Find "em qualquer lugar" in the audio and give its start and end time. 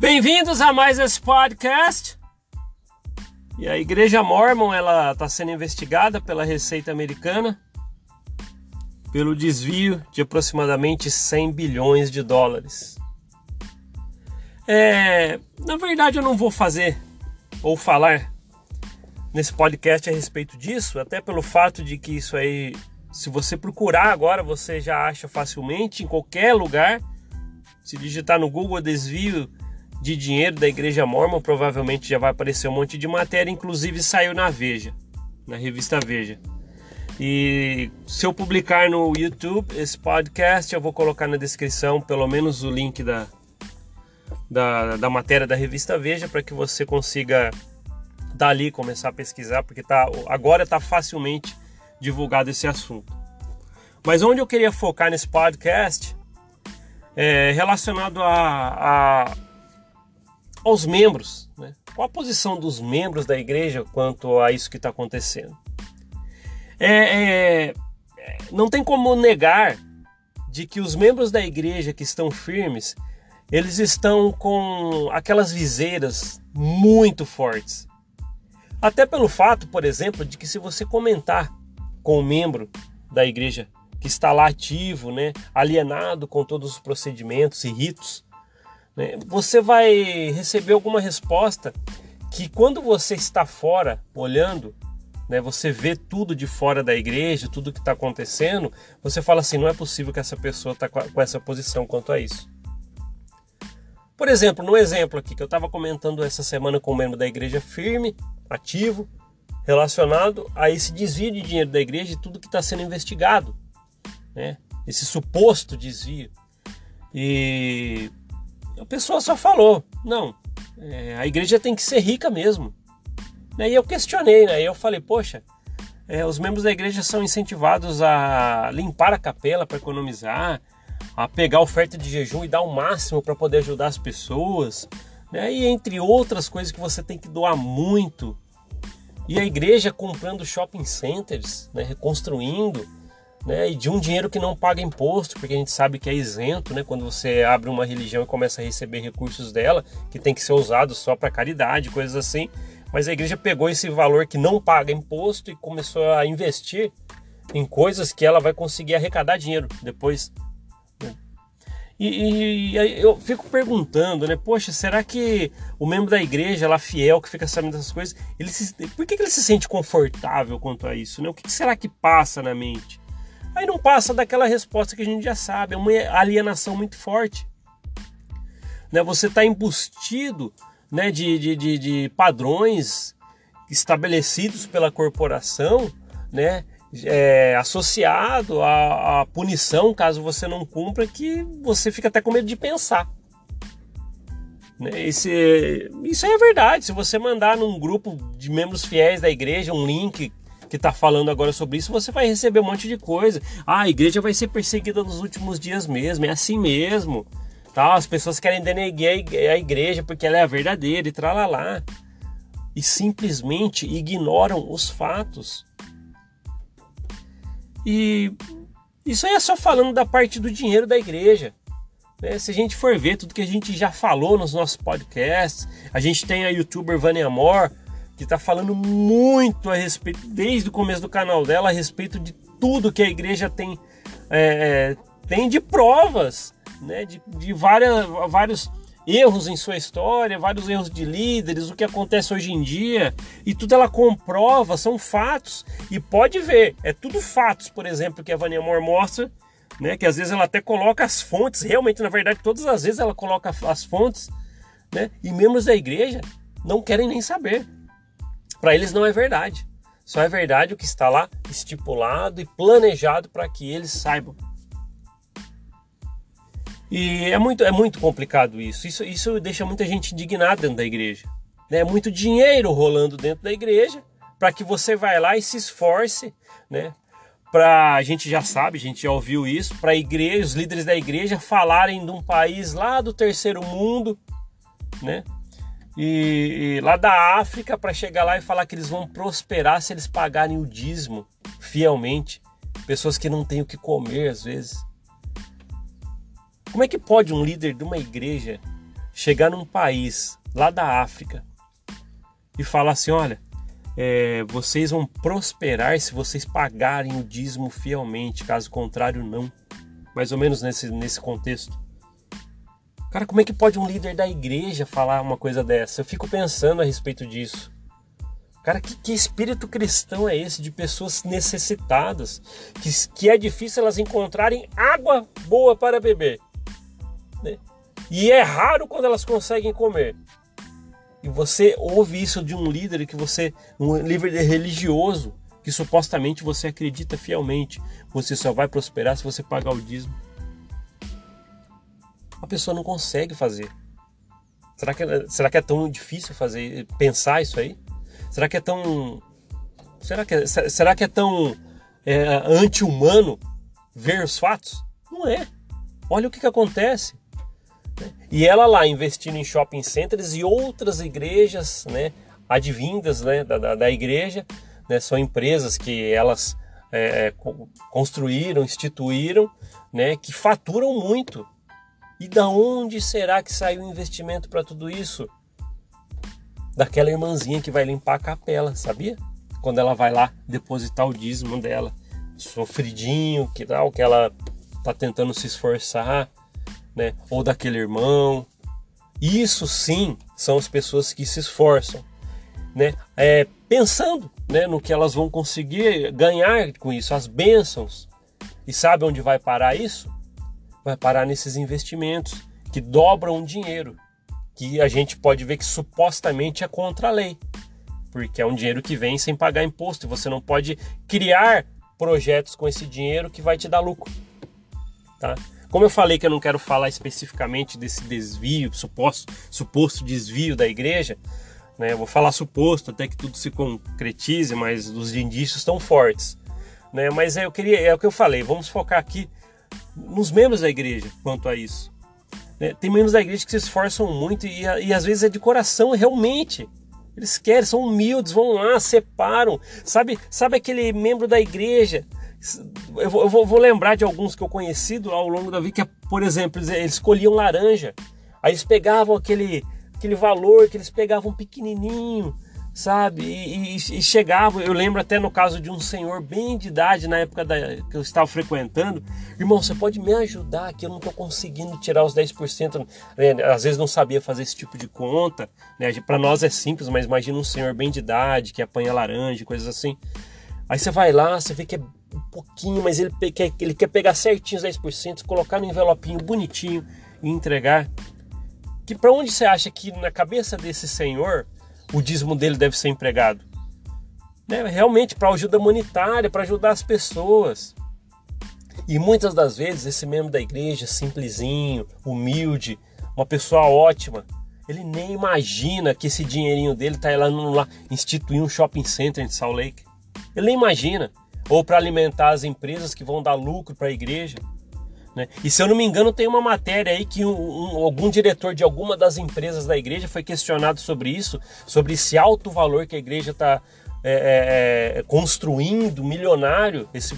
26.02-27.00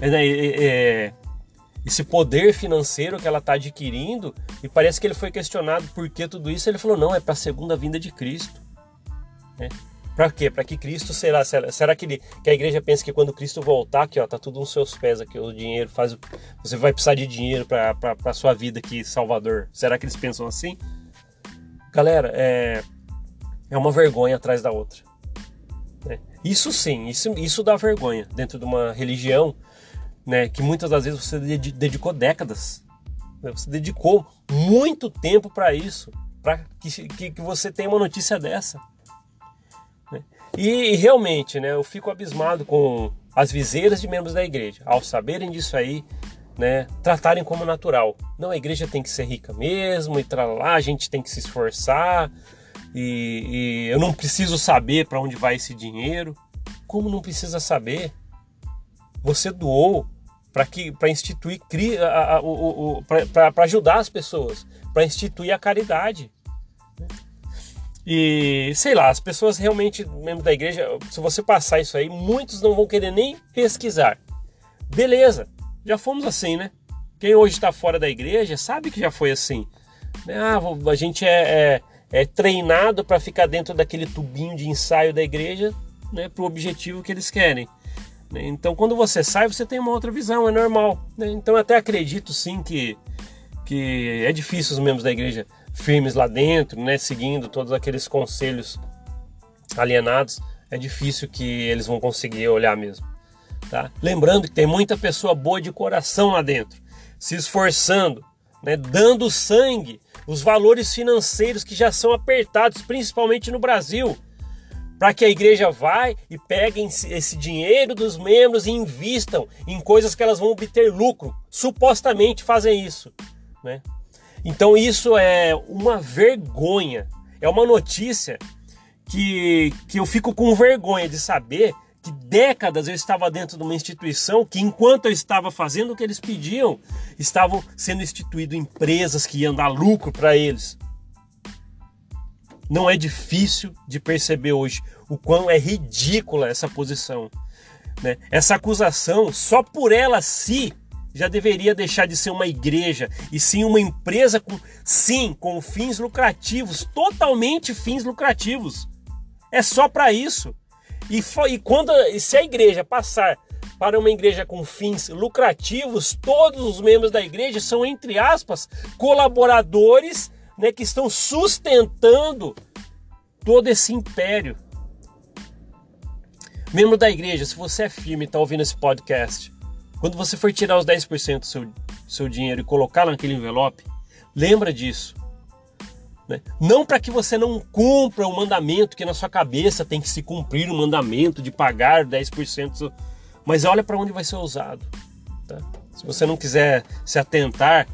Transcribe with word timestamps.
é, 0.00 0.10
né, 0.10 0.26
é, 0.26 1.12
esse 1.86 2.04
poder 2.04 2.52
financeiro 2.52 3.18
que 3.18 3.26
ela 3.26 3.38
está 3.38 3.54
adquirindo. 3.54 4.34
E 4.62 4.68
parece 4.68 5.00
que 5.00 5.06
ele 5.06 5.14
foi 5.14 5.30
questionado 5.30 5.86
por 5.94 6.10
que 6.10 6.28
tudo 6.28 6.50
isso. 6.50 6.68
Ele 6.68 6.78
falou: 6.78 6.96
não, 6.96 7.14
é 7.14 7.20
para 7.20 7.32
a 7.32 7.36
segunda 7.36 7.76
vinda 7.76 7.98
de 7.98 8.12
Cristo. 8.12 8.60
Né? 9.58 9.68
Para 10.14 10.30
quê? 10.30 10.50
Para 10.50 10.64
que 10.64 10.76
Cristo 10.76 11.14
será? 11.14 11.44
Será, 11.44 11.70
será 11.72 11.96
que, 11.96 12.04
ele, 12.04 12.22
que, 12.42 12.50
a 12.50 12.52
igreja 12.54 12.80
pensa 12.80 13.04
que 13.04 13.12
quando 13.12 13.32
Cristo 13.32 13.60
voltar, 13.62 14.02
aqui 14.02 14.20
ó, 14.20 14.26
tá 14.26 14.38
tudo 14.38 14.60
nos 14.60 14.72
seus 14.72 14.96
pés 14.96 15.20
aqui, 15.20 15.38
o 15.38 15.52
dinheiro 15.52 15.88
faz, 15.88 16.16
você 16.62 16.76
vai 16.76 16.92
precisar 16.92 17.14
de 17.14 17.26
dinheiro 17.26 17.66
para 17.66 18.32
sua 18.32 18.52
vida 18.52 18.78
aqui, 18.78 19.04
Salvador? 19.04 19.68
Será 19.72 19.98
que 19.98 20.04
eles 20.04 20.16
pensam 20.16 20.46
assim? 20.46 20.76
Galera, 21.92 22.30
é, 22.34 22.82
é 23.70 23.78
uma 23.78 23.90
vergonha 23.90 24.36
atrás 24.36 24.62
da 24.62 24.70
outra. 24.70 25.02
Né? 26.04 26.18
Isso 26.44 26.72
sim, 26.72 27.06
isso, 27.06 27.30
isso 27.38 27.62
dá 27.62 27.76
vergonha 27.76 28.26
dentro 28.34 28.58
de 28.58 28.64
uma 28.64 28.92
religião, 28.92 29.56
né, 30.26 30.48
que 30.48 30.62
muitas 30.62 30.90
das 30.90 31.04
vezes 31.04 31.24
você 31.24 31.38
dedicou 31.38 32.12
décadas, 32.12 32.84
né? 33.42 33.50
você 33.50 33.70
dedicou 33.70 34.26
muito 34.50 35.10
tempo 35.10 35.48
para 35.48 35.74
isso, 35.74 36.10
para 36.42 36.64
que, 36.80 37.08
que, 37.08 37.30
que 37.30 37.40
você 37.40 37.70
tenha 37.72 37.88
uma 37.88 37.98
notícia 37.98 38.38
dessa. 38.38 38.78
E 40.56 40.96
realmente, 40.96 41.60
né, 41.60 41.72
eu 41.72 41.82
fico 41.82 42.10
abismado 42.10 42.64
com 42.64 43.12
as 43.34 43.52
viseiras 43.52 44.00
de 44.00 44.08
membros 44.08 44.34
da 44.34 44.44
igreja, 44.44 44.82
ao 44.84 45.02
saberem 45.02 45.50
disso 45.50 45.76
aí, 45.76 46.04
né, 46.58 46.86
tratarem 47.02 47.44
como 47.44 47.64
natural. 47.64 48.16
Não, 48.38 48.50
a 48.50 48.56
igreja 48.56 48.86
tem 48.86 49.02
que 49.02 49.10
ser 49.10 49.24
rica 49.24 49.52
mesmo, 49.52 50.18
e 50.18 50.26
lá 50.58 50.74
a 50.74 50.80
gente 50.80 51.08
tem 51.08 51.22
que 51.22 51.30
se 51.30 51.38
esforçar, 51.38 52.30
e, 52.94 53.86
e 53.86 53.88
eu 53.88 53.98
não 53.98 54.12
preciso 54.12 54.58
saber 54.58 55.06
para 55.06 55.20
onde 55.20 55.36
vai 55.36 55.54
esse 55.54 55.74
dinheiro. 55.74 56.36
Como 56.86 57.08
não 57.08 57.20
precisa 57.20 57.60
saber? 57.60 58.12
Você 59.22 59.50
doou 59.52 60.06
para 60.52 60.66
que 60.66 60.90
para 60.90 61.08
instituir 61.08 61.60
para 63.06 63.64
ajudar 63.64 63.98
as 63.98 64.08
pessoas, 64.08 64.66
para 64.92 65.04
instituir 65.04 65.52
a 65.52 65.58
caridade. 65.58 66.30
E 68.12 68.72
sei 68.74 68.92
lá, 68.92 69.08
as 69.08 69.20
pessoas 69.20 69.56
realmente, 69.56 70.04
membros 70.04 70.42
da 70.42 70.52
igreja, 70.52 70.84
se 71.12 71.20
você 71.20 71.40
passar 71.40 71.78
isso 71.78 71.96
aí, 71.96 72.08
muitos 72.08 72.60
não 72.60 72.74
vão 72.74 72.84
querer 72.84 73.12
nem 73.12 73.36
pesquisar. 73.54 74.18
Beleza, 74.92 75.46
já 75.86 75.96
fomos 75.96 76.24
assim, 76.24 76.56
né? 76.56 76.72
Quem 77.20 77.36
hoje 77.36 77.54
está 77.54 77.70
fora 77.70 78.00
da 78.00 78.08
igreja 78.08 78.56
sabe 78.56 78.90
que 78.90 78.98
já 78.98 79.12
foi 79.12 79.30
assim. 79.30 79.64
Né? 80.26 80.36
Ah, 80.36 80.58
a 80.90 80.94
gente 80.96 81.24
é, 81.24 81.80
é, 82.10 82.22
é 82.22 82.26
treinado 82.26 83.04
para 83.04 83.20
ficar 83.20 83.46
dentro 83.46 83.74
daquele 83.74 84.06
tubinho 84.06 84.56
de 84.56 84.68
ensaio 84.68 85.14
da 85.14 85.22
igreja 85.22 85.72
né, 86.12 86.28
para 86.28 86.42
o 86.42 86.46
objetivo 86.46 87.04
que 87.04 87.12
eles 87.12 87.30
querem. 87.30 87.68
Né? 88.28 88.44
Então, 88.44 88.74
quando 88.74 88.96
você 88.96 89.22
sai, 89.22 89.46
você 89.46 89.64
tem 89.64 89.78
uma 89.78 89.92
outra 89.92 90.10
visão, 90.10 90.48
é 90.48 90.50
normal. 90.50 91.00
Né? 91.16 91.28
Então, 91.28 91.54
até 91.54 91.76
acredito 91.76 92.32
sim 92.32 92.60
que, 92.60 92.98
que 93.64 94.24
é 94.26 94.32
difícil 94.32 94.72
os 94.72 94.80
membros 94.80 95.04
da 95.04 95.12
igreja 95.12 95.46
firmes 95.72 96.14
lá 96.14 96.26
dentro, 96.26 96.80
né, 96.80 96.98
seguindo 96.98 97.48
todos 97.48 97.72
aqueles 97.72 98.06
conselhos 98.08 98.78
alienados, 99.76 100.40
é 100.70 100.78
difícil 100.78 101.28
que 101.28 101.44
eles 101.44 101.86
vão 101.86 102.00
conseguir 102.00 102.48
olhar 102.48 102.76
mesmo. 102.76 103.06
Tá? 103.70 103.90
Lembrando 104.02 104.48
que 104.48 104.54
tem 104.54 104.66
muita 104.66 104.96
pessoa 104.96 105.34
boa 105.34 105.60
de 105.60 105.72
coração 105.72 106.30
lá 106.30 106.42
dentro, 106.42 106.80
se 107.18 107.34
esforçando, 107.34 108.24
né, 108.62 108.76
dando 108.76 109.30
sangue, 109.30 110.00
os 110.26 110.42
valores 110.42 110.92
financeiros 110.94 111.64
que 111.64 111.74
já 111.74 111.90
são 111.90 112.12
apertados, 112.12 112.82
principalmente 112.82 113.50
no 113.50 113.58
Brasil, 113.58 114.16
para 114.98 115.14
que 115.14 115.24
a 115.24 115.30
igreja 115.30 115.70
vá 115.70 116.10
e 116.10 116.38
pegue 116.46 116.82
esse 116.82 117.36
dinheiro 117.36 117.94
dos 117.94 118.18
membros 118.18 118.66
e 118.66 118.70
invistam 118.70 119.48
em 119.66 119.80
coisas 119.80 120.14
que 120.14 120.22
elas 120.22 120.38
vão 120.38 120.50
obter 120.50 120.92
lucro. 120.92 121.34
Supostamente 121.48 122.44
fazem 122.44 122.84
isso. 122.84 123.10
Né? 123.64 123.80
Então 124.44 124.76
isso 124.76 125.16
é 125.16 125.54
uma 125.68 125.98
vergonha. 125.98 127.08
É 127.40 127.48
uma 127.48 127.66
notícia 127.66 128.38
que, 129.06 129.72
que 129.88 129.98
eu 129.98 130.06
fico 130.06 130.34
com 130.34 130.54
vergonha 130.54 131.08
de 131.08 131.18
saber 131.18 131.74
que 132.02 132.12
décadas 132.12 132.88
eu 132.88 132.94
estava 132.94 133.30
dentro 133.30 133.58
de 133.58 133.62
uma 133.62 133.74
instituição 133.74 134.44
que, 134.44 134.58
enquanto 134.58 135.06
eu 135.06 135.12
estava 135.12 135.50
fazendo 135.50 135.92
o 135.92 135.96
que 135.96 136.02
eles 136.02 136.18
pediam, 136.18 136.80
estavam 137.18 137.62
sendo 137.76 138.02
instituídas 138.02 138.58
empresas 138.58 139.26
que 139.26 139.38
iam 139.38 139.54
dar 139.54 139.68
lucro 139.68 140.10
para 140.10 140.36
eles. 140.36 140.78
Não 142.70 142.88
é 142.88 142.96
difícil 142.96 143.74
de 143.86 144.00
perceber 144.00 144.52
hoje 144.52 144.80
o 145.08 145.18
quão 145.18 145.50
é 145.50 145.58
ridícula 145.58 146.48
essa 146.48 146.68
posição. 146.68 147.30
Né? 148.00 148.16
Essa 148.30 148.54
acusação, 148.54 149.32
só 149.32 149.62
por 149.62 149.92
ela 149.92 150.22
si, 150.22 150.72
já 151.14 151.28
deveria 151.28 151.74
deixar 151.74 152.06
de 152.06 152.16
ser 152.16 152.30
uma 152.30 152.46
igreja 152.46 153.08
e 153.32 153.38
sim 153.38 153.64
uma 153.64 153.80
empresa 153.80 154.40
com, 154.40 154.58
sim, 154.84 155.36
com 155.38 155.60
fins 155.60 155.98
lucrativos, 155.98 156.88
totalmente 156.94 157.74
fins 157.74 158.04
lucrativos. 158.04 158.88
É 159.52 159.62
só 159.62 159.88
para 159.88 160.12
isso. 160.12 160.54
E, 161.08 161.22
e 161.48 161.58
quando 161.58 161.92
se 162.18 162.36
a 162.36 162.42
igreja 162.42 162.84
passar 162.84 163.36
para 163.78 163.98
uma 163.98 164.10
igreja 164.10 164.44
com 164.44 164.64
fins 164.64 165.08
lucrativos, 165.08 166.16
todos 166.20 166.62
os 166.62 166.80
membros 166.80 167.10
da 167.10 167.20
igreja 167.20 167.60
são, 167.60 167.84
entre 167.84 168.18
aspas, 168.18 168.68
colaboradores 168.96 170.30
né, 170.56 170.70
que 170.70 170.82
estão 170.82 171.08
sustentando 171.08 172.54
todo 173.44 173.68
esse 173.68 173.92
império. 173.92 174.56
Membro 176.72 176.96
da 176.96 177.10
igreja, 177.10 177.44
se 177.44 177.56
você 177.56 177.84
é 177.84 177.88
firme 177.88 178.24
e 178.24 178.26
está 178.26 178.38
ouvindo 178.38 178.62
esse 178.62 178.76
podcast, 178.76 179.52
quando 180.00 180.16
você 180.16 180.36
for 180.36 180.52
tirar 180.52 180.78
os 180.78 180.86
10% 180.86 181.40
do 181.40 181.46
seu, 181.46 181.70
seu 182.08 182.28
dinheiro 182.28 182.62
e 182.62 182.64
colocar 182.64 183.04
naquele 183.04 183.34
envelope, 183.34 183.84
lembra 184.34 184.72
disso. 184.72 185.14
Né? 186.26 186.40
Não 186.58 186.86
para 186.86 186.98
que 186.98 187.10
você 187.10 187.36
não 187.36 187.60
cumpra 187.60 188.26
o 188.26 188.34
mandamento, 188.34 188.96
que 188.96 189.04
na 189.04 189.12
sua 189.12 189.28
cabeça 189.28 189.84
tem 189.84 190.00
que 190.00 190.08
se 190.08 190.22
cumprir 190.22 190.70
o 190.70 190.74
mandamento 190.74 191.42
de 191.42 191.50
pagar 191.50 192.06
10%, 192.06 192.90
mas 193.44 193.64
olha 193.64 193.84
para 193.84 193.98
onde 193.98 194.10
vai 194.10 194.24
ser 194.24 194.36
usado. 194.36 194.80
Tá? 195.46 195.58
Se 195.94 196.06
você 196.06 196.24
não 196.24 196.36
quiser 196.36 196.82
se 197.04 197.18
atentar, 197.18 197.86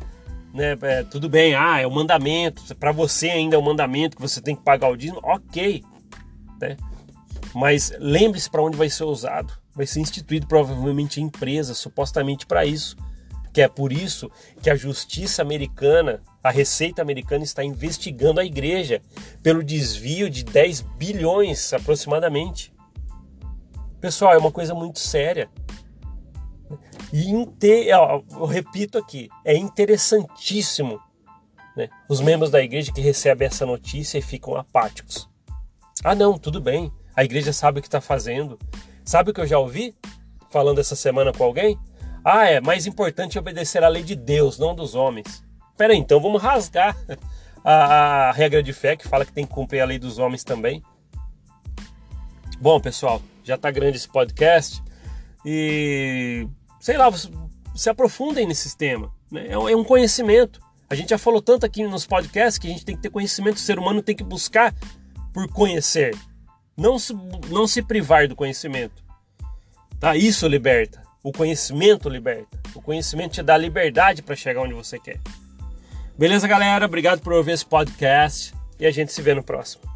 né, 0.54 0.76
é, 0.82 1.02
tudo 1.02 1.28
bem, 1.28 1.54
ah, 1.56 1.80
é 1.80 1.86
o 1.86 1.90
mandamento, 1.90 2.75
para 2.76 2.92
você 2.92 3.30
ainda 3.30 3.56
é 3.56 3.58
o 3.58 3.62
mandamento 3.62 4.16
que 4.16 4.22
você 4.22 4.40
tem 4.40 4.54
que 4.54 4.62
pagar 4.62 4.90
o 4.90 4.96
dízimo, 4.96 5.20
ok. 5.25 5.82
Né? 6.60 6.76
Mas 7.52 7.92
lembre-se 7.98 8.48
para 8.48 8.62
onde 8.62 8.76
vai 8.76 8.88
ser 8.88 9.04
usado. 9.04 9.52
Vai 9.76 9.87
ser 9.87 10.00
instituído 10.00 10.47
provavelmente 10.47 11.21
em 11.21 11.25
empresa, 11.25 11.75
supostamente 11.75 12.47
para 12.47 12.64
isso 12.64 12.97
que 13.56 13.62
é 13.62 13.68
por 13.68 13.90
isso 13.90 14.30
que 14.61 14.68
a 14.68 14.76
justiça 14.76 15.40
americana, 15.40 16.23
a 16.45 16.50
Receita 16.50 17.00
americana 17.00 17.42
está 17.42 17.64
investigando 17.64 18.38
a 18.38 18.45
igreja 18.45 19.00
pelo 19.42 19.64
desvio 19.64 20.28
de 20.28 20.45
10 20.45 20.83
bilhões 20.99 21.73
aproximadamente. 21.73 22.71
Pessoal, 23.99 24.35
é 24.35 24.37
uma 24.37 24.52
coisa 24.52 24.75
muito 24.75 24.99
séria. 24.99 25.49
E 27.11 27.30
eu 27.30 28.45
repito 28.45 28.99
aqui, 28.99 29.30
é 29.42 29.56
interessantíssimo 29.56 31.00
né? 31.75 31.88
os 32.11 32.21
membros 32.21 32.50
da 32.50 32.62
igreja 32.62 32.92
que 32.92 33.00
recebem 33.00 33.47
essa 33.49 33.64
notícia 33.64 34.18
e 34.18 34.23
ficam 34.23 34.54
apáticos. 34.54 35.30
Ah, 36.04 36.14
não, 36.14 36.37
tudo 36.37 36.61
bem, 36.61 36.92
a 37.14 37.25
igreja 37.25 37.54
sabe 37.54 37.78
o 37.78 37.83
que 37.83 37.88
está 37.88 38.02
fazendo. 38.02 38.59
Sabe 39.06 39.30
o 39.30 39.32
que 39.32 39.40
eu 39.40 39.46
já 39.46 39.56
ouvi 39.56 39.94
falando 40.50 40.80
essa 40.80 40.96
semana 40.96 41.32
com 41.32 41.44
alguém? 41.44 41.78
Ah, 42.25 42.44
é 42.44 42.60
mais 42.60 42.88
importante 42.88 43.38
obedecer 43.38 43.84
à 43.84 43.88
lei 43.88 44.02
de 44.02 44.16
Deus, 44.16 44.58
não 44.58 44.75
dos 44.75 44.96
homens. 44.96 45.44
Pera 45.76 45.92
aí, 45.92 45.98
então 45.98 46.20
vamos 46.20 46.42
rasgar 46.42 46.96
a, 47.62 48.30
a 48.30 48.32
regra 48.32 48.60
de 48.60 48.72
fé 48.72 48.96
que 48.96 49.06
fala 49.06 49.25
que 49.25 49.32
tem 49.32 49.46
que 49.46 49.54
cumprir 49.54 49.80
a 49.80 49.84
lei 49.84 49.96
dos 49.96 50.18
homens 50.18 50.42
também. 50.42 50.82
Bom, 52.60 52.80
pessoal, 52.80 53.22
já 53.44 53.54
está 53.54 53.70
grande 53.70 53.96
esse 53.96 54.08
podcast 54.08 54.82
e 55.44 56.48
sei 56.80 56.98
lá, 56.98 57.08
se 57.76 57.88
aprofundem 57.88 58.44
nesse 58.44 58.76
tema. 58.76 59.12
Né? 59.30 59.46
É, 59.46 59.52
é 59.52 59.76
um 59.76 59.84
conhecimento. 59.84 60.58
A 60.90 60.96
gente 60.96 61.10
já 61.10 61.18
falou 61.18 61.40
tanto 61.40 61.64
aqui 61.64 61.84
nos 61.84 62.04
podcasts 62.04 62.58
que 62.58 62.66
a 62.66 62.70
gente 62.70 62.84
tem 62.84 62.96
que 62.96 63.02
ter 63.02 63.10
conhecimento, 63.10 63.56
o 63.56 63.60
ser 63.60 63.78
humano 63.78 64.02
tem 64.02 64.16
que 64.16 64.25
buscar 64.25 64.75
por 65.32 65.46
conhecer, 65.52 66.12
não 66.76 66.99
se, 66.99 67.14
não 67.49 67.66
se 67.66 67.83
privar 67.83 68.28
do 68.28 68.37
conhecimento. 68.37 69.02
Tá? 69.99 70.16
Isso 70.16 70.47
liberta. 70.47 71.02
O 71.23 71.33
conhecimento 71.33 72.09
liberta. 72.09 72.59
O 72.75 72.83
conhecimento 72.83 73.33
te 73.33 73.42
dá 73.42 73.56
liberdade 73.56 74.23
para 74.23 74.37
chegar 74.37 74.62
onde 74.62 74.75
você 74.75 74.99
quer. 74.99 75.18
Beleza, 76.16 76.47
galera? 76.47 76.87
Obrigado 76.87 77.21
por 77.21 77.33
ouvir 77.33 77.52
esse 77.52 77.66
podcast 77.66 78.54
e 78.78 78.87
a 78.87 78.90
gente 78.90 79.12
se 79.12 79.23
vê 79.23 79.35
no 79.35 79.42
próximo. 79.42 79.96